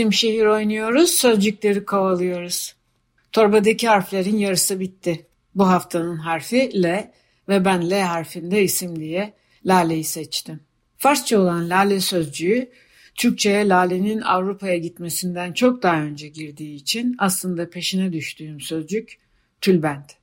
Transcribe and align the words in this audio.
İsim 0.00 0.12
şehir 0.12 0.46
oynuyoruz, 0.46 1.10
sözcükleri 1.10 1.84
kovalıyoruz. 1.84 2.74
Torbadaki 3.32 3.88
harflerin 3.88 4.36
yarısı 4.36 4.80
bitti. 4.80 5.26
Bu 5.54 5.68
haftanın 5.68 6.16
harfi 6.16 6.82
L 6.82 7.10
ve 7.48 7.64
ben 7.64 7.90
L 7.90 8.00
harfinde 8.00 8.62
isim 8.62 9.00
diye 9.00 9.34
Lale'yi 9.66 10.04
seçtim. 10.04 10.60
Farsça 10.96 11.40
olan 11.40 11.70
Lale 11.70 12.00
sözcüğü 12.00 12.70
Türkçe'ye 13.14 13.68
Lale'nin 13.68 14.20
Avrupa'ya 14.20 14.76
gitmesinden 14.76 15.52
çok 15.52 15.82
daha 15.82 16.02
önce 16.02 16.28
girdiği 16.28 16.74
için 16.74 17.16
aslında 17.18 17.70
peşine 17.70 18.12
düştüğüm 18.12 18.60
sözcük 18.60 19.18
tülbent. 19.60 20.19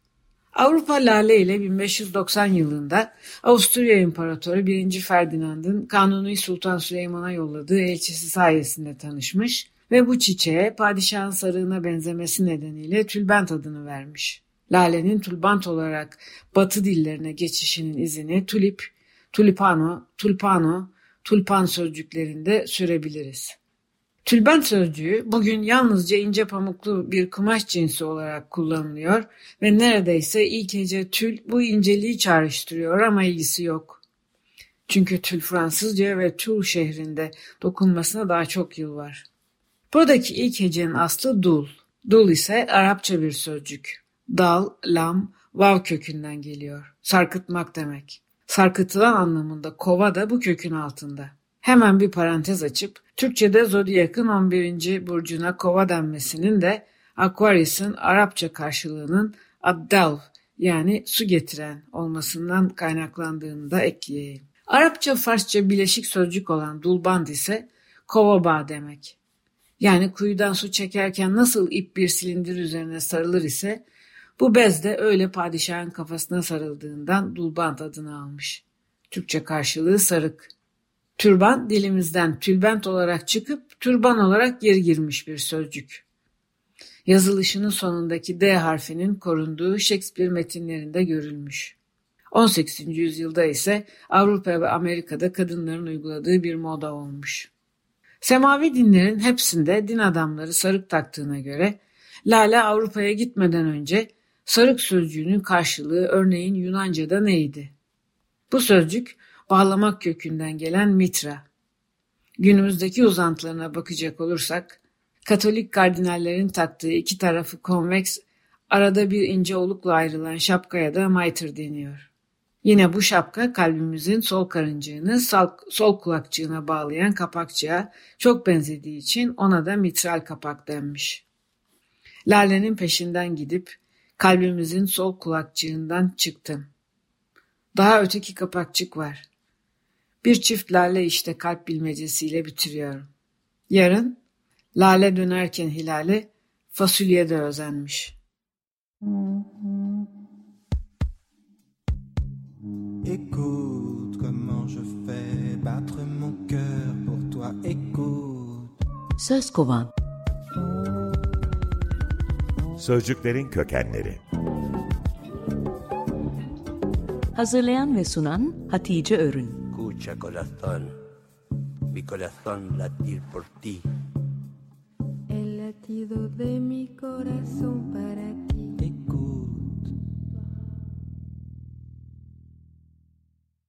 Avrupa 0.57 0.93
Lale 0.93 1.37
ile 1.37 1.61
1590 1.61 2.45
yılında 2.45 3.13
Avusturya 3.43 3.99
İmparatoru 3.99 4.65
1. 4.67 4.99
Ferdinand'ın 4.99 5.85
Kanuni 5.85 6.37
Sultan 6.37 6.77
Süleyman'a 6.77 7.31
yolladığı 7.31 7.79
elçisi 7.79 8.29
sayesinde 8.29 8.97
tanışmış 8.97 9.71
ve 9.91 10.07
bu 10.07 10.19
çiçeğe 10.19 10.75
padişahın 10.75 11.31
sarığına 11.31 11.83
benzemesi 11.83 12.45
nedeniyle 12.45 13.05
tülbent 13.05 13.51
adını 13.51 13.85
vermiş. 13.85 14.41
Lale'nin 14.71 15.19
tülbent 15.19 15.67
olarak 15.67 16.17
batı 16.55 16.83
dillerine 16.83 17.31
geçişinin 17.31 17.97
izini 17.97 18.45
tulip, 18.45 18.83
tulipano, 19.33 20.07
tulpano, 20.17 20.89
tulpan 21.23 21.65
sözcüklerinde 21.65 22.67
sürebiliriz. 22.67 23.57
Tülbent 24.27 24.65
sözcüğü 24.65 25.23
bugün 25.25 25.61
yalnızca 25.61 26.17
ince 26.17 26.45
pamuklu 26.45 27.11
bir 27.11 27.29
kumaş 27.29 27.67
cinsi 27.67 28.05
olarak 28.05 28.51
kullanılıyor 28.51 29.23
ve 29.61 29.77
neredeyse 29.77 30.47
ilk 30.47 30.73
hece 30.73 31.09
tül 31.09 31.37
bu 31.47 31.61
inceliği 31.61 32.17
çağrıştırıyor 32.17 32.99
ama 32.99 33.23
ilgisi 33.23 33.63
yok. 33.63 34.01
Çünkü 34.87 35.21
tül 35.21 35.39
Fransızca 35.39 36.17
ve 36.17 36.37
Toul 36.37 36.63
şehrinde 36.63 37.31
dokunmasına 37.61 38.29
daha 38.29 38.45
çok 38.45 38.77
yıl 38.77 38.95
var. 38.95 39.23
Buradaki 39.93 40.35
ilk 40.35 40.59
hecenin 40.59 40.93
aslı 40.93 41.43
dul. 41.43 41.67
Dul 42.09 42.29
ise 42.29 42.67
Arapça 42.67 43.21
bir 43.21 43.31
sözcük. 43.31 44.03
Dal, 44.37 44.69
lam, 44.85 45.31
vav 45.53 45.83
kökünden 45.83 46.41
geliyor. 46.41 46.93
Sarkıtmak 47.01 47.75
demek. 47.75 48.21
Sarkıtılan 48.47 49.13
anlamında 49.13 49.77
kova 49.77 50.15
da 50.15 50.29
bu 50.29 50.39
kökün 50.39 50.71
altında. 50.71 51.37
Hemen 51.67 51.99
bir 51.99 52.11
parantez 52.11 52.63
açıp 52.63 52.99
Türkçe'de 53.15 53.65
zodyakın 53.65 54.27
11. 54.27 55.07
burcuna 55.07 55.57
kova 55.57 55.89
denmesinin 55.89 56.61
de 56.61 56.85
Aquarius'ın 57.17 57.93
Arapça 57.93 58.53
karşılığının 58.53 59.35
addalv 59.61 60.17
yani 60.57 61.03
su 61.07 61.25
getiren 61.25 61.83
olmasından 61.91 62.69
kaynaklandığını 62.69 63.71
da 63.71 63.81
ekleyeyim. 63.81 64.43
Arapça 64.67 65.15
Farsça 65.15 65.69
bileşik 65.69 66.05
sözcük 66.05 66.49
olan 66.49 66.81
dulband 66.81 67.27
ise 67.27 67.69
kova 68.07 68.43
bağ 68.43 68.67
demek. 68.67 69.17
Yani 69.79 70.11
kuyudan 70.11 70.53
su 70.53 70.71
çekerken 70.71 71.35
nasıl 71.35 71.67
ip 71.71 71.97
bir 71.97 72.07
silindir 72.07 72.57
üzerine 72.57 72.99
sarılır 72.99 73.41
ise 73.41 73.85
bu 74.39 74.55
bez 74.55 74.83
de 74.83 74.97
öyle 74.97 75.31
padişahın 75.31 75.89
kafasına 75.89 76.41
sarıldığından 76.41 77.35
dulband 77.35 77.79
adını 77.79 78.21
almış. 78.21 78.63
Türkçe 79.11 79.43
karşılığı 79.43 79.99
sarık. 79.99 80.56
Türban 81.17 81.69
dilimizden 81.69 82.39
tülbent 82.39 82.87
olarak 82.87 83.27
çıkıp 83.27 83.79
türban 83.79 84.19
olarak 84.19 84.61
geri 84.61 84.83
girmiş 84.83 85.27
bir 85.27 85.37
sözcük. 85.37 86.05
Yazılışının 87.05 87.69
sonundaki 87.69 88.41
D 88.41 88.55
harfinin 88.55 89.15
korunduğu 89.15 89.79
Shakespeare 89.79 90.29
metinlerinde 90.29 91.03
görülmüş. 91.03 91.77
18. 92.31 92.97
yüzyılda 92.97 93.45
ise 93.45 93.85
Avrupa 94.09 94.61
ve 94.61 94.69
Amerika'da 94.69 95.33
kadınların 95.33 95.85
uyguladığı 95.85 96.43
bir 96.43 96.55
moda 96.55 96.93
olmuş. 96.93 97.51
Semavi 98.21 98.75
dinlerin 98.75 99.19
hepsinde 99.19 99.87
din 99.87 99.97
adamları 99.97 100.53
sarık 100.53 100.89
taktığına 100.89 101.39
göre 101.39 101.79
Lale 102.25 102.61
Avrupa'ya 102.61 103.11
gitmeden 103.11 103.65
önce 103.65 104.07
sarık 104.45 104.81
sözcüğünün 104.81 105.39
karşılığı 105.39 106.05
örneğin 106.07 106.53
Yunanca'da 106.53 107.21
neydi? 107.21 107.71
Bu 108.51 108.59
sözcük 108.59 109.15
bağlamak 109.49 110.01
kökünden 110.01 110.57
gelen 110.57 110.89
mitra. 110.89 111.43
Günümüzdeki 112.39 113.05
uzantılarına 113.05 113.75
bakacak 113.75 114.21
olursak, 114.21 114.81
Katolik 115.27 115.71
kardinallerin 115.71 116.47
taktığı 116.47 116.91
iki 116.91 117.17
tarafı 117.17 117.61
konveks, 117.61 118.19
arada 118.69 119.11
bir 119.11 119.27
ince 119.27 119.55
olukla 119.55 119.93
ayrılan 119.93 120.37
şapkaya 120.37 120.95
da 120.95 121.09
mitre 121.09 121.57
deniyor. 121.57 122.11
Yine 122.63 122.93
bu 122.93 123.01
şapka 123.01 123.53
kalbimizin 123.53 124.19
sol 124.19 124.45
karıncığını 124.45 125.19
sol, 125.19 125.47
sol 125.69 125.99
kulakçığına 125.99 126.67
bağlayan 126.67 127.11
kapakçığa 127.11 127.91
çok 128.17 128.47
benzediği 128.47 128.97
için 128.97 129.33
ona 129.37 129.65
da 129.65 129.75
mitral 129.75 130.19
kapak 130.19 130.67
denmiş. 130.67 131.25
Lale'nin 132.27 132.75
peşinden 132.75 133.35
gidip 133.35 133.75
kalbimizin 134.17 134.85
sol 134.85 135.19
kulakçığından 135.19 136.13
çıktım. 136.17 136.67
Daha 137.77 138.01
öteki 138.01 138.35
kapakçık 138.35 138.97
var. 138.97 139.23
Bir 140.27 140.41
çift 140.41 140.71
lale 140.73 141.05
işte 141.05 141.37
kalp 141.37 141.67
bilmecesiyle 141.67 142.45
bitiriyorum. 142.45 143.07
Yarın 143.69 144.17
lale 144.75 145.15
dönerken 145.15 145.69
hilale 145.69 146.29
fasulye 146.69 147.29
de 147.29 147.41
özenmiş. 147.41 148.17
Écoute 153.05 154.19
comment 154.19 154.69
je 154.69 154.79
fais 155.05 155.65
battre 155.65 156.05
mon 156.19 156.47
cœur 156.47 157.05
pour 157.05 157.31
toi. 157.31 157.51
Écoute. 157.63 158.85
Söz 159.19 159.51
kovan 159.51 159.91
Sözcüklerin 162.77 163.49
kökenleri 163.49 164.17
Hazırlayan 167.35 167.95
ve 167.95 168.05
sunan 168.05 168.67
Hatice 168.71 169.17
Örün 169.17 169.56
Escucha 169.77 170.15
corazón, 170.15 170.89
mi 171.93 172.01
corazón 172.01 172.79
latir 172.79 173.21
por 173.31 173.43
ti. 173.61 173.79
El 175.29 175.59
latido 175.59 176.27
de 176.29 176.59
mi 176.59 176.87
corazón 176.95 177.91
para. 177.93 178.16